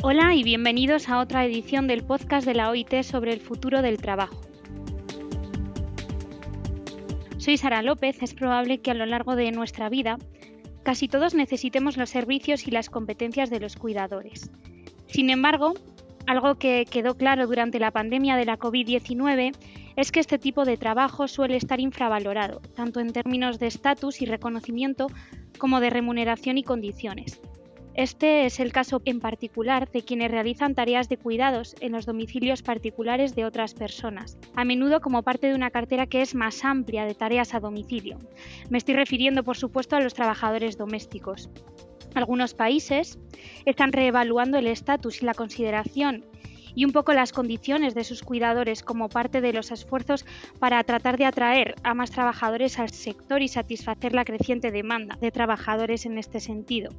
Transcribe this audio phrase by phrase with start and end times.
[0.00, 3.98] Hola y bienvenidos a otra edición del podcast de la OIT sobre el futuro del
[3.98, 4.40] trabajo.
[7.38, 10.16] Soy Sara López, es probable que a lo largo de nuestra vida
[10.84, 14.52] casi todos necesitemos los servicios y las competencias de los cuidadores.
[15.08, 15.74] Sin embargo,
[16.28, 19.52] algo que quedó claro durante la pandemia de la COVID-19
[19.96, 24.26] es que este tipo de trabajo suele estar infravalorado, tanto en términos de estatus y
[24.26, 25.08] reconocimiento
[25.58, 27.40] como de remuneración y condiciones.
[27.98, 32.62] Este es el caso en particular de quienes realizan tareas de cuidados en los domicilios
[32.62, 37.06] particulares de otras personas, a menudo como parte de una cartera que es más amplia
[37.06, 38.16] de tareas a domicilio.
[38.70, 41.50] Me estoy refiriendo, por supuesto, a los trabajadores domésticos.
[42.14, 43.18] Algunos países
[43.64, 46.24] están reevaluando el estatus y la consideración
[46.76, 50.24] y un poco las condiciones de sus cuidadores como parte de los esfuerzos
[50.60, 55.32] para tratar de atraer a más trabajadores al sector y satisfacer la creciente demanda de
[55.32, 56.90] trabajadores en este sentido.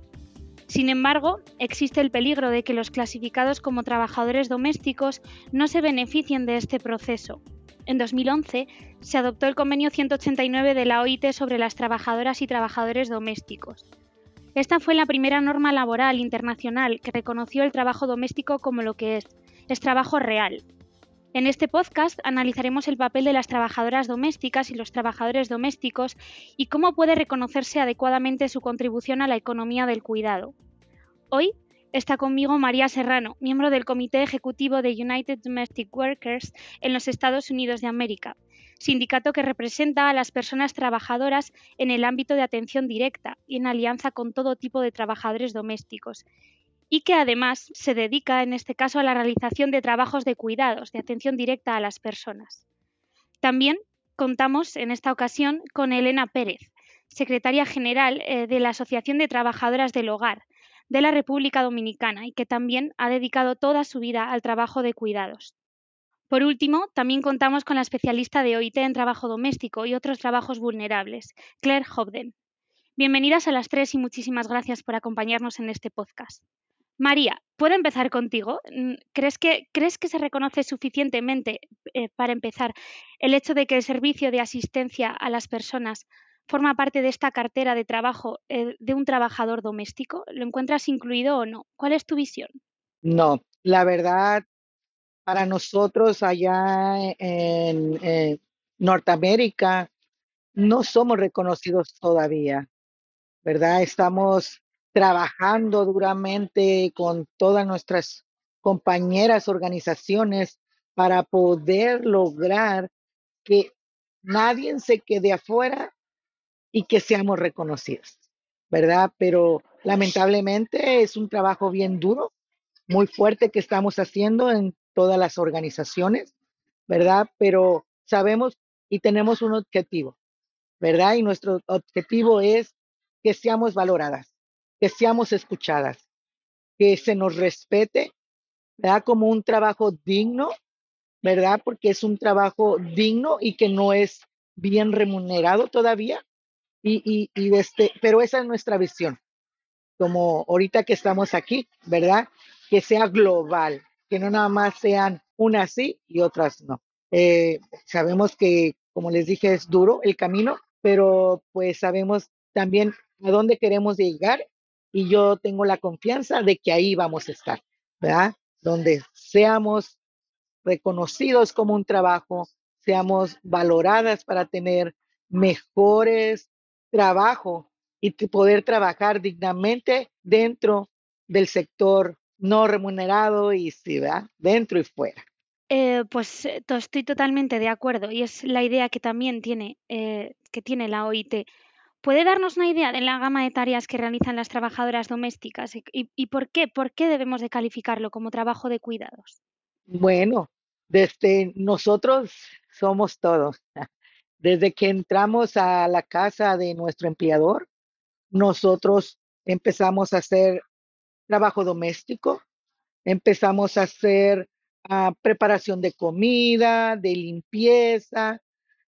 [0.70, 5.20] Sin embargo, existe el peligro de que los clasificados como trabajadores domésticos
[5.52, 7.42] no se beneficien de este proceso.
[7.88, 8.68] En 2011
[9.00, 13.84] se adoptó el convenio 189 de la OIT sobre las trabajadoras y trabajadores domésticos.
[14.54, 19.18] Esta fue la primera norma laboral internacional que reconoció el trabajo doméstico como lo que
[19.18, 19.28] es,
[19.70, 20.64] es trabajo real,
[21.32, 26.18] en este podcast analizaremos el papel de las trabajadoras domésticas y los trabajadores domésticos
[26.58, 30.56] y cómo puede reconocerse adecuadamente su contribución a la economía del cuidado.
[31.32, 31.54] Hoy
[31.92, 37.52] está conmigo María Serrano, miembro del Comité Ejecutivo de United Domestic Workers en los Estados
[37.52, 38.36] Unidos de América,
[38.80, 43.68] sindicato que representa a las personas trabajadoras en el ámbito de atención directa y en
[43.68, 46.26] alianza con todo tipo de trabajadores domésticos,
[46.90, 50.92] y que además se dedica en este caso a la realización de trabajos de cuidados,
[50.92, 52.66] de atención directa a las personas.
[53.40, 53.78] También
[54.16, 56.72] contamos en esta ocasión con Elena Pérez,
[57.08, 60.42] secretaria general eh, de la Asociación de Trabajadoras del Hogar
[60.90, 64.94] de la República Dominicana y que también ha dedicado toda su vida al trabajo de
[64.94, 65.56] cuidados.
[66.28, 70.60] Por último, también contamos con la especialista de OIT en trabajo doméstico y otros trabajos
[70.60, 72.36] vulnerables, Claire Hobden.
[72.96, 76.44] Bienvenidas a las tres y muchísimas gracias por acompañarnos en este podcast.
[77.00, 78.60] María, ¿puedo empezar contigo?
[78.70, 81.62] Mm, ¿Crees que, ¿crees que se reconoce suficientemente,
[81.94, 82.74] eh, para empezar,
[83.20, 86.08] el hecho de que el servicio de asistencia a las personas
[86.50, 90.26] forma parte de esta cartera de trabajo eh, de un trabajador doméstico?
[90.28, 91.66] ¿Lo encuentras incluido o no?
[91.78, 92.50] ¿Cuál es tu visión?
[93.02, 94.44] No, la verdad,
[95.24, 98.40] para nosotros allá en
[98.78, 99.90] Norteamérica
[100.54, 102.70] no somos reconocidos todavía,
[103.44, 103.82] ¿verdad?
[103.82, 104.62] Estamos
[104.92, 108.26] trabajando duramente con todas nuestras
[108.60, 110.60] compañeras organizaciones
[110.94, 112.90] para poder lograr
[113.44, 113.72] que
[114.22, 115.94] nadie se quede afuera
[116.72, 118.20] y que seamos reconocidos,
[118.70, 119.12] ¿verdad?
[119.18, 122.34] Pero lamentablemente es un trabajo bien duro,
[122.88, 126.36] muy fuerte que estamos haciendo en todas las organizaciones,
[126.88, 127.28] ¿verdad?
[127.38, 128.58] Pero sabemos
[128.90, 130.18] y tenemos un objetivo,
[130.80, 131.16] ¿verdad?
[131.16, 132.76] Y nuestro objetivo es
[133.24, 134.36] que seamos valoradas,
[134.80, 136.10] que seamos escuchadas,
[136.78, 138.12] que se nos respete,
[138.78, 139.04] ¿verdad?
[139.04, 140.50] Como un trabajo digno,
[141.22, 141.62] ¿verdad?
[141.64, 144.22] Porque es un trabajo digno y que no es
[144.56, 146.26] bien remunerado todavía.
[146.82, 149.20] Y, y, y este, pero esa es nuestra visión,
[149.98, 152.30] como ahorita que estamos aquí, ¿verdad?
[152.70, 156.82] Que sea global, que no nada más sean unas sí y otras no.
[157.12, 162.94] Eh, sabemos que, como les dije, es duro el camino, pero pues sabemos también
[163.24, 164.46] a dónde queremos llegar
[164.92, 167.62] y yo tengo la confianza de que ahí vamos a estar,
[168.00, 168.34] ¿verdad?
[168.62, 169.98] Donde seamos
[170.64, 172.48] reconocidos como un trabajo,
[172.80, 174.96] seamos valoradas para tener
[175.30, 176.50] mejores
[176.90, 177.72] trabajo
[178.02, 180.90] y poder trabajar dignamente dentro
[181.28, 184.28] del sector no remunerado y sí, ¿verdad?
[184.38, 185.24] Dentro y fuera.
[185.70, 190.36] Eh, pues eh, estoy totalmente de acuerdo y es la idea que también tiene, eh,
[190.52, 191.46] que tiene la OIT.
[192.02, 195.84] ¿Puede darnos una idea de la gama de tareas que realizan las trabajadoras domésticas y,
[195.92, 199.44] y por qué, por qué debemos de calificarlo como trabajo de cuidados?
[199.86, 200.50] Bueno,
[200.88, 202.32] desde nosotros
[202.72, 203.62] somos todos.
[204.40, 207.68] Desde que entramos a la casa de nuestro empleador,
[208.30, 210.62] nosotros empezamos a hacer
[211.28, 212.42] trabajo doméstico,
[213.04, 214.50] empezamos a hacer
[214.90, 218.42] ah, preparación de comida, de limpieza,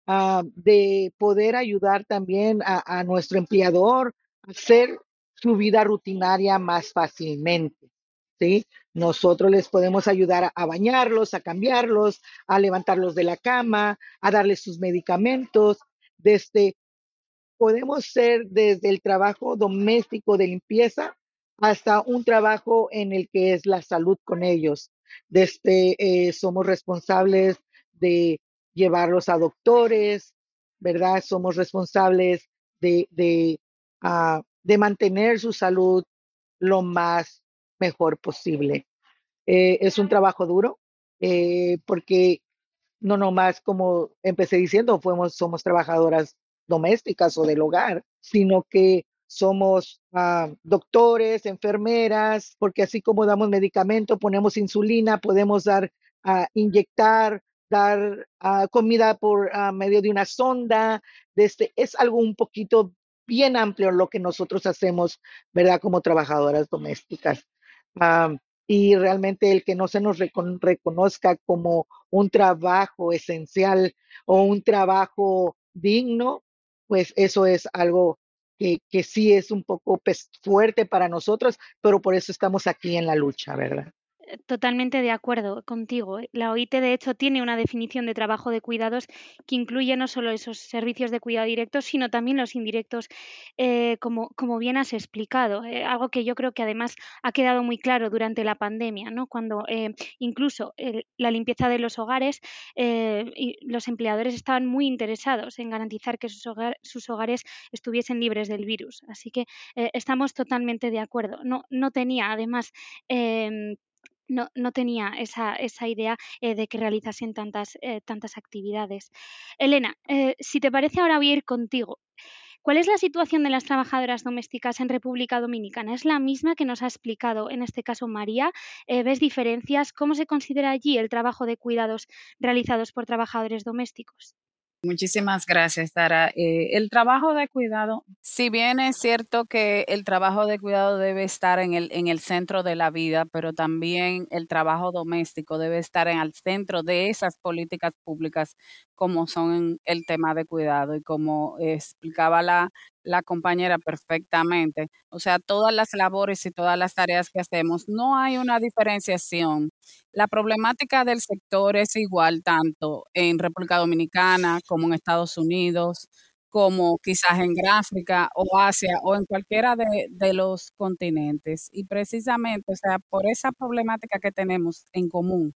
[0.07, 4.99] ah, de poder ayudar también a, a nuestro empleador a hacer
[5.33, 7.91] su vida rutinaria más fácilmente.
[8.95, 14.61] Nosotros les podemos ayudar a, bañarlos, a cambiarlos, a levantarlos de la cama, a darles
[14.61, 15.79] sus medicamentos.
[16.17, 16.77] Desde,
[17.57, 21.17] podemos ser desde el trabajo doméstico de limpieza
[21.59, 24.91] hasta un trabajo en el que es la salud con ellos.
[25.29, 27.57] Desde, eh, somos responsables
[27.93, 28.41] de
[28.75, 30.35] llevarlos a doctores,
[30.79, 31.23] ¿verdad?
[31.25, 32.49] Somos responsables
[32.81, 33.59] de, de,
[34.03, 36.05] uh, de mantener su salud
[36.61, 37.43] lo más
[37.79, 38.87] mejor posible.
[39.47, 40.79] Eh, es un trabajo duro
[41.21, 42.43] eh, porque
[43.01, 46.37] no nomás como empecé diciendo, fuimos, somos trabajadoras
[46.67, 54.19] domésticas o del hogar, sino que somos uh, doctores, enfermeras, porque así como damos medicamento,
[54.19, 55.93] ponemos insulina, podemos dar,
[56.25, 61.03] uh, inyectar, dar uh, comida por medio de una sonda.
[61.35, 62.93] Desde, es algo un poquito
[63.27, 65.21] bien amplio lo que nosotros hacemos,
[65.53, 65.81] ¿verdad?
[65.81, 67.47] Como trabajadoras domésticas.
[68.67, 73.95] Y realmente el que no se nos recon reconozca como un trabajo esencial
[74.27, 76.43] o un trabajo digno,
[76.87, 78.19] pues eso es algo
[78.59, 80.01] que, que sí es un poco
[80.43, 83.93] fuerte para nosotros, pero por eso estamos aquí en la lucha, ¿verdad?
[84.47, 86.19] Totalmente de acuerdo contigo.
[86.33, 89.07] La OIT, de hecho, tiene una definición de trabajo de cuidados
[89.47, 93.09] que incluye no solo esos servicios de cuidado directos, sino también los indirectos,
[93.57, 95.65] eh, como, como, bien has explicado.
[95.65, 99.27] Eh, algo que yo creo que además ha quedado muy claro durante la pandemia, ¿no?
[99.27, 100.75] cuando eh, incluso
[101.17, 102.41] la limpieza de los hogares,
[102.77, 106.45] y los empleadores estaban muy interesados en garantizar que sus,
[106.83, 109.03] sus hogares estuviesen libres del virus.
[109.09, 111.39] Así que estamos totalmente de acuerdo.
[111.45, 112.73] No, no tenía, además,
[113.09, 113.77] em,
[114.29, 119.11] no, no tenía esa, esa idea eh, de que realizasen tantas, eh, tantas actividades.
[119.59, 121.99] Elena, eh, si te parece ahora voy a ir contigo.
[122.63, 125.95] ¿Cuál es la situación de las trabajadoras domésticas en República Dominicana?
[125.95, 128.51] ¿Es la misma que nos ha explicado en este caso María?
[128.87, 129.93] ¿Ves diferencias?
[129.93, 132.09] ¿Cómo se considera allí el trabajo de cuidados
[132.41, 134.35] realizados por trabajadores domésticos?
[134.85, 136.29] Muchísimas gracias, Tara.
[136.37, 141.25] Eh, el trabajo de cuidado, si bien es cierto que el trabajo de cuidado debe
[141.25, 145.79] estar en el, en el centro de la vida, pero también el trabajo doméstico debe
[145.79, 148.57] estar en el centro de esas políticas públicas
[148.95, 152.71] como son el tema de cuidado y como explicaba la,
[153.09, 154.89] la compañera perfectamente.
[155.11, 159.71] O sea, todas las labores y todas las tareas que hacemos, no hay una diferenciación.
[160.13, 166.09] La problemática del sector es igual tanto en República Dominicana como en Estados Unidos,
[166.49, 171.69] como quizás en África o Asia o en cualquiera de, de los continentes.
[171.73, 175.55] Y precisamente, o sea, por esa problemática que tenemos en común,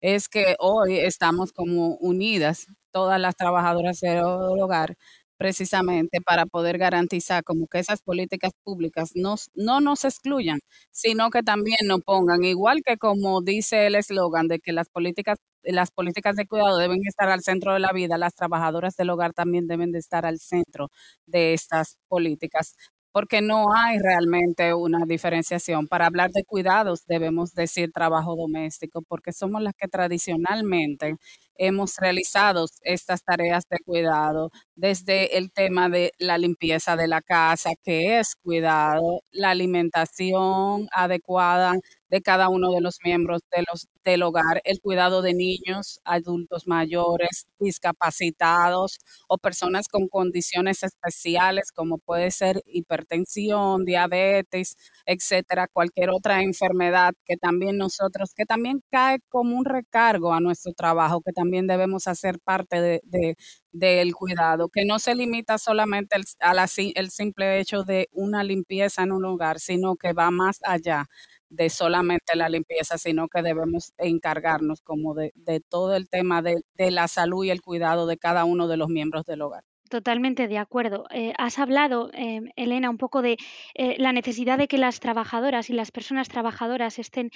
[0.00, 4.96] es que hoy estamos como unidas todas las trabajadoras del hogar
[5.40, 10.60] precisamente para poder garantizar como que esas políticas públicas no, no nos excluyan,
[10.90, 15.38] sino que también nos pongan, igual que como dice el eslogan de que las políticas,
[15.62, 19.32] las políticas de cuidado deben estar al centro de la vida, las trabajadoras del hogar
[19.32, 20.90] también deben de estar al centro
[21.24, 22.74] de estas políticas
[23.12, 25.88] porque no hay realmente una diferenciación.
[25.88, 31.16] Para hablar de cuidados debemos decir trabajo doméstico, porque somos las que tradicionalmente
[31.56, 37.70] hemos realizado estas tareas de cuidado, desde el tema de la limpieza de la casa,
[37.84, 41.74] que es cuidado, la alimentación adecuada
[42.10, 46.66] de cada uno de los miembros de los, del hogar, el cuidado de niños, adultos
[46.66, 48.98] mayores, discapacitados
[49.28, 54.76] o personas con condiciones especiales como puede ser hipertensión, diabetes,
[55.06, 60.72] etcétera, cualquier otra enfermedad que también nosotros, que también cae como un recargo a nuestro
[60.72, 63.36] trabajo, que también debemos hacer parte de, de
[63.72, 68.42] del cuidado, que no se limita solamente al, a la, el simple hecho de una
[68.44, 71.06] limpieza en un hogar, sino que va más allá
[71.50, 76.62] de solamente la limpieza, sino que debemos encargarnos como de, de todo el tema de,
[76.74, 79.64] de, la salud y el cuidado de cada uno de los miembros del hogar.
[79.90, 81.06] Totalmente de acuerdo.
[81.10, 83.36] Eh, has hablado, eh, Elena, un poco de
[83.74, 87.30] eh, la necesidad de que las trabajadoras y las personas trabajadoras estén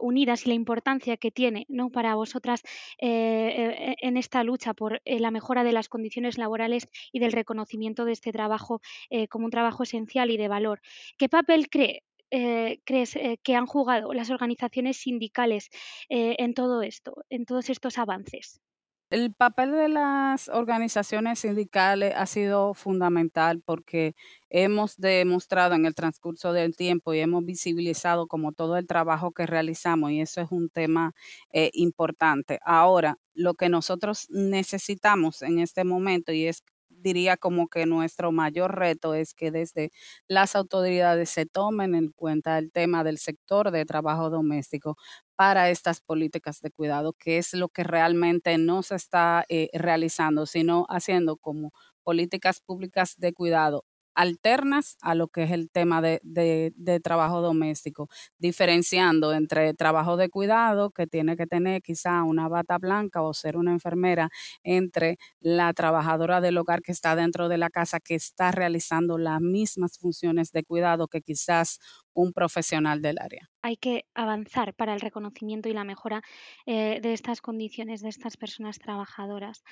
[0.00, 1.90] unidas y la importancia que tiene ¿no?
[1.90, 2.62] para vosotras
[2.98, 8.32] en esta lucha por la mejora de las condiciones laborales y del reconocimiento de este
[8.32, 8.80] trabajo
[9.30, 10.80] como un trabajo esencial y de valor.
[11.18, 15.70] ¿Qué papel cree eh, crees eh, que han jugado las organizaciones sindicales
[16.08, 18.60] eh, en todo esto, en todos estos avances?
[19.08, 24.16] El papel de las organizaciones sindicales ha sido fundamental porque
[24.50, 29.46] hemos demostrado en el transcurso del tiempo y hemos visibilizado como todo el trabajo que
[29.46, 31.12] realizamos y eso es un tema
[31.52, 32.58] importante.
[32.64, 36.64] Ahora, lo que nosotros necesitamos en este momento y es
[37.06, 39.92] diría como que nuestro mayor reto es que desde
[40.26, 44.96] las autoridades se tomen en cuenta el tema del sector de trabajo doméstico
[45.36, 50.46] para estas políticas de cuidado, que es lo que realmente no se está eh, realizando,
[50.46, 51.72] sino haciendo como
[52.02, 53.84] políticas públicas de cuidado
[54.16, 58.08] alternas a lo que es el tema de, de, trabajo doméstico,
[58.38, 63.56] diferenciando entre trabajo de cuidado, que tiene que tener quizá una bata blanca o ser
[63.56, 64.30] una enfermera,
[64.64, 69.40] entre la trabajadora del hogar que está dentro de la casa, que está realizando las
[69.40, 71.78] mismas funciones de cuidado que quizás
[72.16, 73.50] un profesional del área.
[73.62, 76.22] Hay que avanzar para el reconocimiento y la mejora
[76.64, 79.62] eh, de estas condiciones de estas personas trabajadoras.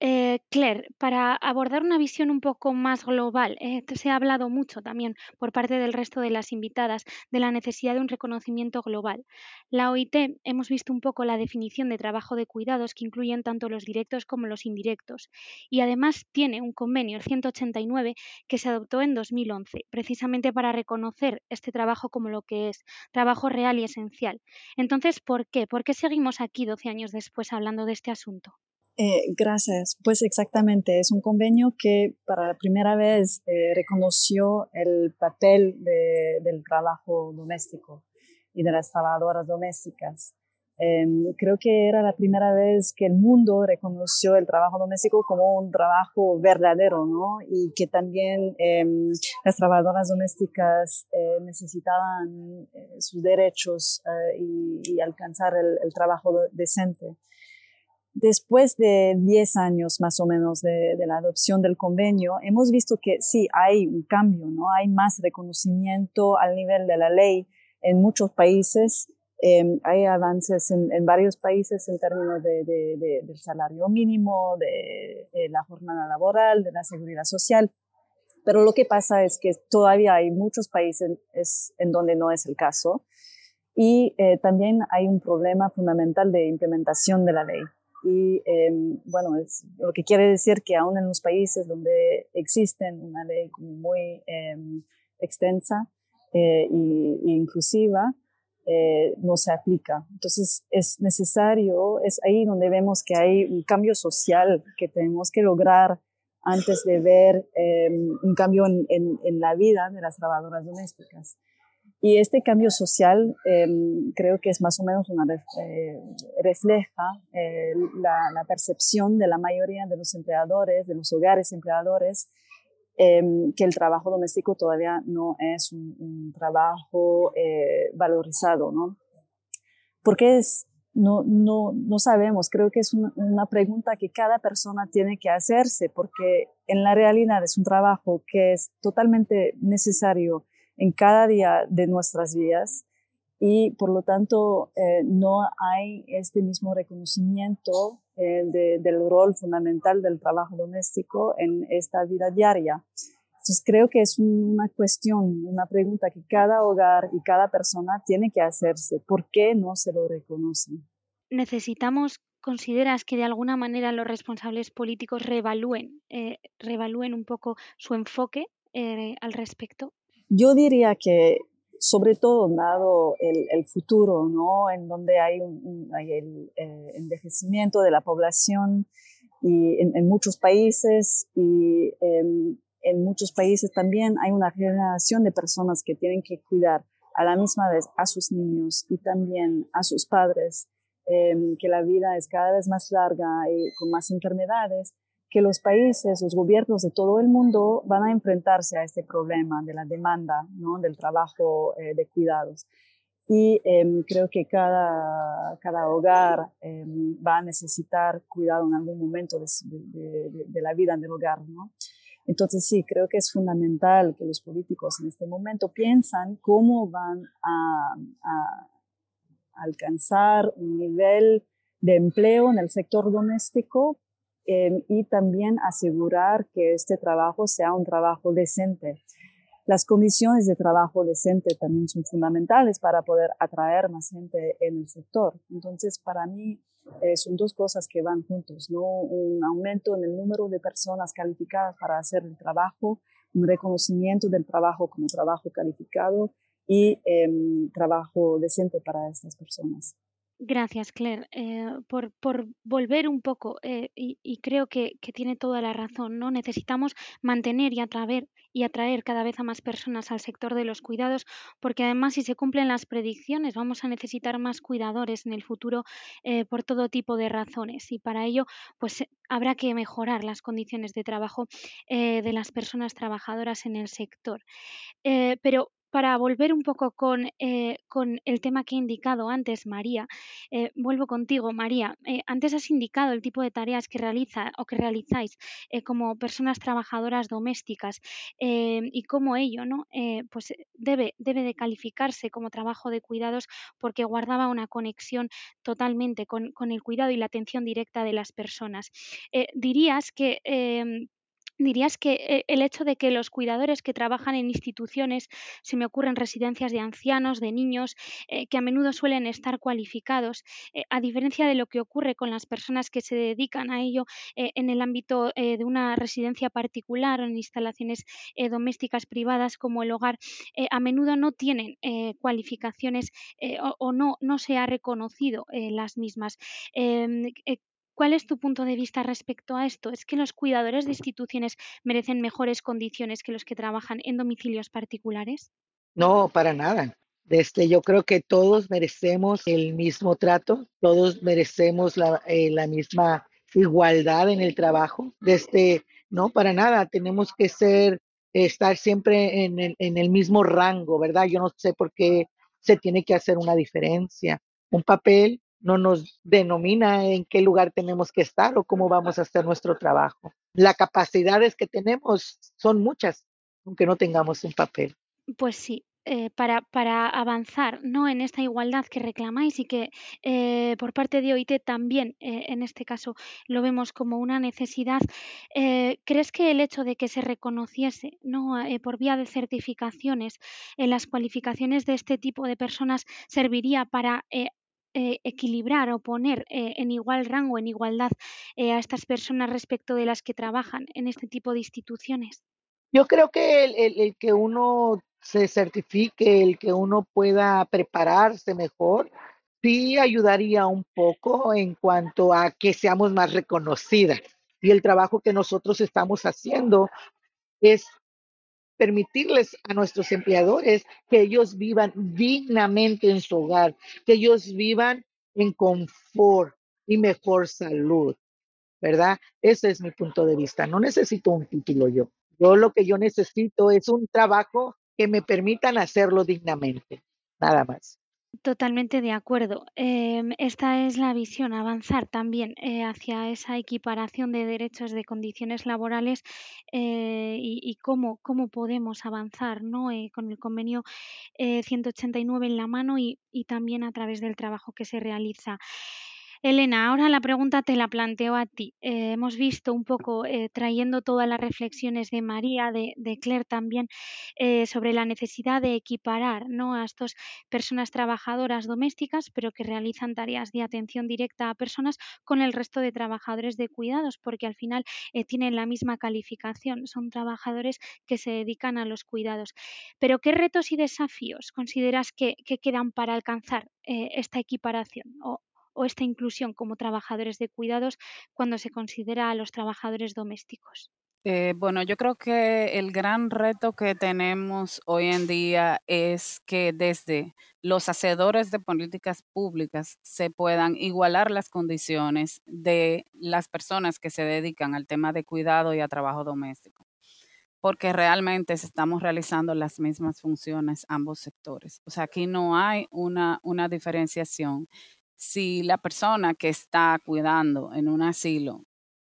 [0.00, 4.82] Eh, Claire, para abordar una visión un poco más global, eh, se ha hablado mucho
[4.82, 9.24] también por parte del resto de las invitadas de la necesidad de un reconocimiento global.
[9.70, 13.68] La OIT hemos visto un poco la definición de trabajo de cuidados que incluyen tanto
[13.70, 15.30] los directos como los indirectos
[15.70, 18.14] y además tiene un convenio, el 189,
[18.48, 23.48] que se adoptó en 2011, precisamente para reconocer este trabajo como lo que es, trabajo
[23.48, 24.40] real y esencial.
[24.76, 25.66] Entonces, ¿por qué?
[25.66, 28.52] ¿Por qué seguimos aquí 12 años después hablando de este asunto?
[28.98, 29.98] Eh, gracias.
[30.02, 36.64] Pues exactamente, es un convenio que para la primera vez eh, reconoció el papel del
[36.64, 38.04] trabajo doméstico
[38.54, 40.34] y de las trabajadoras domésticas.
[40.78, 45.58] Em, creo que era la primera vez que el mundo reconoció el trabajo doméstico como
[45.58, 47.38] un trabajo verdadero, ¿no?
[47.46, 49.10] Y que también em,
[49.44, 54.02] las trabajadoras domésticas eh, necesitaban sus derechos
[54.38, 57.16] y, y, alcanzar el, el trabajo decente
[58.16, 63.18] después de 10 años más o menos de, la adopción del convenio, hemos visto que
[63.20, 64.72] sí, hay un cambio, ¿no?
[64.72, 67.46] Hay más reconocimiento al nivel de la ley
[67.82, 69.12] en muchos países.
[69.38, 72.64] Em, hay avances en, varios países en términos de,
[73.22, 77.70] del salario mínimo, de, la jornada laboral, de la seguridad social.
[78.44, 81.18] Pero lo que pasa es que todavía hay muchos países
[81.78, 83.04] en donde no es el caso.
[83.74, 87.60] Y eh, también hay un problema fundamental de implementación de la ley.
[88.04, 93.02] Y em, bueno, es, lo que quiere decir que aún en los países donde existen
[93.02, 94.82] una ley muy em,
[95.18, 95.90] extensa
[96.32, 98.14] e inclusiva,
[98.66, 100.04] eh, no se aplica.
[100.12, 105.42] Entonces es necesario, es ahí donde vemos que hay un cambio social que tenemos que
[105.42, 106.00] lograr
[106.42, 107.48] antes de ver
[108.22, 111.38] un cambio en, en, la vida de las trabajadoras domésticas.
[112.00, 116.00] Y este cambio social em, creo que es más o menos una eh,
[116.42, 122.28] refleja eh, la, percepción de la mayoría de los empleadores, de los hogares empleadores,
[122.96, 128.98] em, que el trabajo doméstico todavía no es un, trabajo eh, valorizado, ¿no?
[130.02, 134.86] Porque es, no, no, no sabemos, creo que es una, una pregunta que cada persona
[134.92, 140.44] tiene que hacerse, porque en la realidad es un trabajo que es totalmente necesario
[140.76, 142.86] en cada día de nuestras vidas
[143.38, 148.44] y por lo tanto eh, no hay este mismo reconocimiento eh,
[148.80, 152.82] del rol fundamental del trabajo doméstico en esta vida diaria.
[153.32, 158.30] Entonces creo que es una cuestión, una pregunta que cada hogar y cada persona tiene
[158.30, 159.00] que hacerse.
[159.00, 160.86] ¿Por qué no se lo reconocen?
[161.30, 168.46] Necesitamos ¿Consideras que de alguna manera los responsables políticos reevalúen, eh, un poco su enfoque
[169.20, 169.92] al respecto?
[170.28, 171.38] Yo diría que
[171.78, 174.70] sobre todo dado el, futuro, ¿no?
[174.70, 178.86] En donde hay, un, el eh, envejecimiento de la población
[179.42, 185.94] y en, muchos países y en muchos países también hay una generación de personas que
[185.94, 190.68] tienen que cuidar a la misma vez a sus niños y también a sus padres,
[191.06, 194.94] em, que la vida es cada vez más larga y con más enfermedades
[195.30, 199.62] que los países, los gobiernos de todo el mundo van a enfrentarse a este problema
[199.64, 200.78] de la demanda ¿no?
[200.78, 202.66] del trabajo eh, de cuidados.
[203.28, 209.38] Y em, creo que cada, cada hogar em, va a necesitar cuidado en algún momento
[209.40, 211.40] de, la vida del hogar.
[211.48, 211.72] ¿no?
[212.24, 217.24] Entonces sí, creo que es fundamental que los políticos en este momento piensan cómo van
[217.42, 218.68] a
[219.54, 221.44] alcanzar un nivel
[221.80, 223.98] de empleo en el sector doméstico
[224.48, 229.02] Em, y también asegurar que este trabajo sea un trabajo decente.
[229.66, 234.88] Las condiciones de trabajo decente también son fundamentales para poder atraer más gente en el
[234.88, 235.34] sector.
[235.50, 236.62] Entonces, para mí,
[237.02, 238.84] eh, son dos cosas que van juntos, ¿no?
[238.84, 243.00] Un aumento en el número de personas calificadas para hacer el trabajo,
[243.34, 246.30] un reconocimiento del trabajo como trabajo calificado
[246.68, 249.96] y em, trabajo decente para estas personas.
[250.38, 255.62] Gracias, Claire, eh, por, por volver un poco, eh, y, creo que, que tiene toda
[255.62, 256.30] la razón, ¿no?
[256.30, 260.82] Necesitamos mantener y atraer, y atraer cada vez a más personas al sector de los
[260.82, 261.24] cuidados,
[261.58, 265.84] porque además si se cumplen las predicciones vamos a necesitar más cuidadores en el futuro
[266.22, 267.90] eh, por todo tipo de razones.
[267.90, 268.44] Y para ello,
[268.78, 271.46] pues eh, habrá que mejorar las condiciones de trabajo
[271.88, 274.42] de las personas trabajadoras en el sector.
[275.02, 280.06] Pero para volver un poco con, eh, con el tema que he indicado antes, María,
[280.50, 281.96] eh, vuelvo contigo, María.
[282.04, 285.38] Eh, antes has indicado el tipo de tareas que realiza o que realizáis
[285.84, 288.00] como personas trabajadoras domésticas
[288.38, 289.86] y cómo ello ¿no?
[290.30, 293.46] Pues debe, debe de calificarse como trabajo de cuidados
[293.78, 295.28] porque guardaba una conexión
[295.62, 298.90] totalmente con, con el cuidado y la atención directa de las personas.
[299.54, 301.08] Dirías que em,
[301.58, 305.28] ¿Dirías que eh, el hecho de que los cuidadores que trabajan en instituciones,
[305.62, 307.96] se me ocurren residencias de ancianos, de niños,
[308.28, 310.44] eh, que a menudo suelen estar cualificados,
[310.74, 314.04] eh, a diferencia de lo que ocurre con las personas que se dedican a ello
[314.34, 318.04] en el ámbito de una residencia particular o en instalaciones
[318.50, 320.18] domésticas privadas como el hogar,
[320.70, 321.76] a menudo no tienen
[322.20, 323.10] cualificaciones
[323.62, 326.38] o, o no, no se ha reconocido las mismas.
[327.96, 329.90] ¿Cuál es tu punto de vista respecto a esto?
[329.90, 334.68] ¿Es que los cuidadores de instituciones merecen mejores condiciones que los que trabajan en domicilios
[334.68, 335.50] particulares?
[335.94, 336.94] No, para nada.
[337.30, 343.26] Este, yo creo que todos merecemos el mismo trato, todos merecemos la, eh, la misma
[343.54, 345.14] igualdad en el trabajo.
[345.18, 348.02] Desde, no, para nada, tenemos que ser,
[348.34, 351.24] estar siempre en en el mismo rango, ¿verdad?
[351.24, 352.26] Yo no sé por qué
[352.60, 354.38] se tiene que hacer una diferencia.
[354.70, 359.22] Un papel no nos denomina en qué lugar tenemos que estar o cómo vamos a
[359.22, 360.32] hacer nuestro trabajo.
[360.54, 363.26] Las capacidades que tenemos son muchas,
[363.64, 364.94] aunque no tengamos un papel.
[365.36, 368.08] Pues sí, eh, para, para avanzar ¿no?
[368.08, 369.90] en esta igualdad que reclamáis y que
[370.22, 373.16] eh, por parte de OIT también, eh, en este caso,
[373.48, 375.00] lo vemos como una necesidad,
[375.52, 378.54] ¿crees que el hecho de que se reconociese ¿no?
[378.84, 380.38] por vía de certificaciones
[380.76, 384.24] en las cualificaciones de este tipo de personas serviría para
[384.98, 388.10] eh, equilibrar o poner eh, en igual rango, en igualdad
[388.56, 392.42] eh, a estas personas respecto de las que trabajan en este tipo de instituciones?
[392.92, 399.10] Yo creo que el- el que uno se certifique, el que uno pueda prepararse mejor,
[399.62, 404.20] sí ayudaría un poco en cuanto a que seamos más reconocidas.
[404.62, 406.88] Y el trabajo que nosotros estamos haciendo
[407.60, 407.86] es
[408.76, 415.52] permitirles a nuestros empleadores que ellos vivan dignamente en su hogar, que ellos vivan en
[415.52, 416.54] confort
[416.86, 418.16] y mejor salud.
[418.80, 419.18] ¿verdad?
[419.42, 420.66] Ese es mi punto de vista.
[420.66, 422.10] No necesito un título yo.
[422.38, 427.02] Yo lo que yo necesito es un trabajo que me permitan hacerlo dignamente,
[427.40, 427.98] nada más.
[428.42, 429.66] Totalmente de acuerdo.
[429.76, 435.64] Em, esta es la visión, avanzar también eh, hacia esa equiparación de derechos de condiciones
[435.64, 436.24] laborales
[436.72, 439.92] eh, y, cómo, cómo podemos avanzar ¿no?
[439.92, 440.82] Eh, con el convenio
[441.38, 445.58] eh, 189 en la mano y también a través del trabajo que se realiza.
[446.42, 448.74] Elena, ahora la pregunta te la planteo a ti.
[448.80, 453.88] Eh, hemos visto un poco, eh, trayendo todas las reflexiones de María, de, Claire también,
[454.36, 456.74] eh, sobre la necesidad de equiparar ¿no?
[456.74, 457.14] a estas
[457.48, 462.80] personas trabajadoras domésticas, pero que realizan tareas de atención directa a personas con el resto
[462.80, 464.84] de trabajadores de cuidados, porque al final
[465.28, 469.54] tienen la misma calificación, son trabajadores que se dedican a los cuidados.
[469.98, 475.14] Pero ¿qué retos y desafíos consideras que, que quedan para alcanzar esta equiparación?
[475.76, 477.98] O esta inclusión como trabajadores de cuidados
[478.34, 480.90] cuando se considera a los trabajadores domésticos?
[481.28, 486.72] Eh, bueno, yo creo que el gran reto que tenemos hoy en día es que
[486.72, 494.10] desde los hacedores de políticas públicas se puedan igualar las condiciones de las personas que
[494.10, 496.86] se dedican al tema de cuidado y a trabajo doméstico,
[497.60, 501.82] porque realmente estamos realizando las mismas funciones ambos sectores.
[501.86, 504.68] O sea, aquí no hay una, una diferenciación.
[505.16, 508.64] Si la persona que está cuidando en un asilo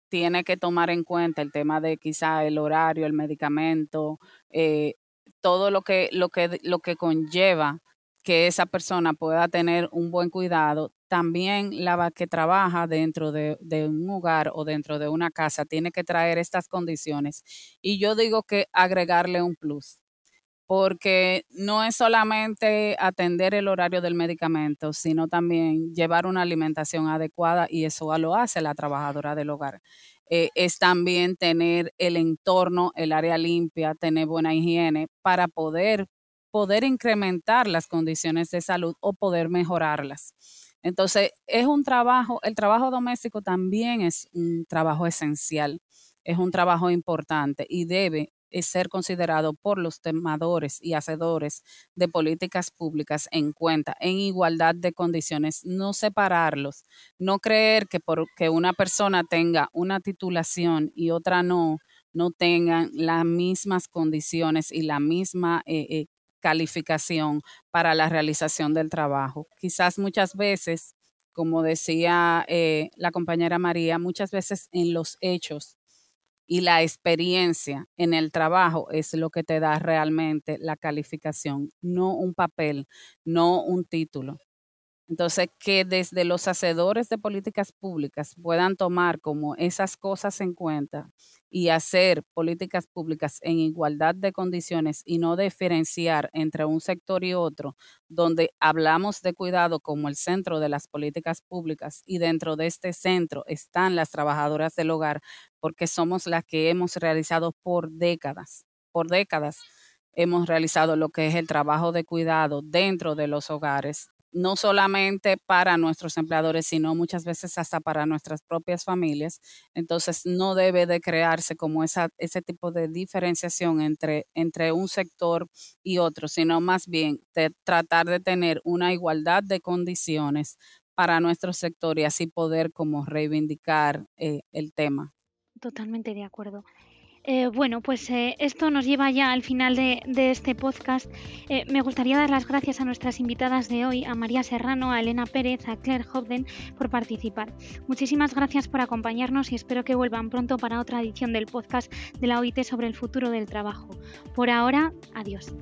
[0.09, 4.19] tiene que tomar en cuenta el tema de quizá el horario, el medicamento,
[4.49, 4.95] eh,
[5.41, 7.79] todo lo que, lo que, lo que conlleva
[8.23, 10.91] que esa persona pueda tener un buen cuidado.
[11.07, 15.91] También la que trabaja dentro de, de un hogar o dentro de una casa tiene
[15.91, 17.43] que traer estas condiciones.
[17.81, 19.99] Y yo digo que agregarle un plus
[20.69, 27.65] porque no es solamente atender el horario del medicamento, sino también llevar una alimentación adecuada
[27.67, 29.81] y eso lo hace la trabajadora del hogar.
[30.29, 36.05] Eh, es también tener el entorno, el área limpia, tener buena higiene para poder,
[36.51, 40.35] poder incrementar las condiciones de salud o poder mejorarlas.
[40.83, 45.79] Entonces, es un trabajo, el trabajo doméstico también es un trabajo esencial,
[46.23, 51.63] es un trabajo importante y debe ser considerado por los temadores y hacedores
[51.95, 56.83] de políticas públicas en cuenta, en igualdad de condiciones, no separarlos,
[57.17, 61.77] no creer que porque una persona tenga una titulación y otra no,
[62.13, 66.05] no tengan las mismas condiciones y la misma eh, eh,
[66.39, 69.47] calificación para la realización del trabajo.
[69.59, 70.95] Quizás muchas veces,
[71.33, 75.78] como decía eh, la compañera María, muchas veces en los hechos
[76.49, 82.13] y la experiencia en el trabajo es lo que te da realmente la calificación, no
[82.15, 82.87] un papel,
[83.25, 84.39] no un título.
[85.09, 91.09] Entonces, que desde los hacedores de políticas públicas puedan tomar como esas cosas en cuenta
[91.49, 97.33] y hacer políticas públicas en igualdad de condiciones y no diferenciar entre un sector y
[97.33, 97.75] otro,
[98.07, 102.93] donde hablamos de cuidado como el centro de las políticas públicas y dentro de este
[102.93, 105.21] centro están las trabajadoras del hogar,
[105.59, 109.59] porque somos las que hemos realizado por décadas, por décadas
[110.13, 115.37] hemos realizado lo que es el trabajo de cuidado dentro de los hogares no solamente
[115.37, 119.41] para nuestros empleadores, sino muchas veces hasta para nuestras propias familias.
[119.73, 125.47] Entonces, no debe de crearse como esa, ese tipo de diferenciación entre, entre un sector
[125.83, 130.57] y otro, sino más bien de tratar de tener una igualdad de condiciones
[130.95, 135.13] para nuestro sector y así poder como reivindicar eh, el tema.
[135.59, 136.63] Totalmente de acuerdo.
[137.23, 140.01] Eh, bueno, pues eh, esto nos lleva ya al final de,
[140.31, 141.11] este podcast.
[141.49, 144.99] Eh, me gustaría dar las gracias a nuestras invitadas de hoy, a María Serrano, a
[144.99, 146.45] Elena Pérez, a Claire Hobden,
[146.77, 147.53] por participar.
[147.87, 152.27] Muchísimas gracias por acompañarnos y espero que vuelvan pronto para otra edición del podcast de
[152.27, 153.89] la OIT sobre el futuro del trabajo.
[154.33, 155.53] Por ahora, adiós.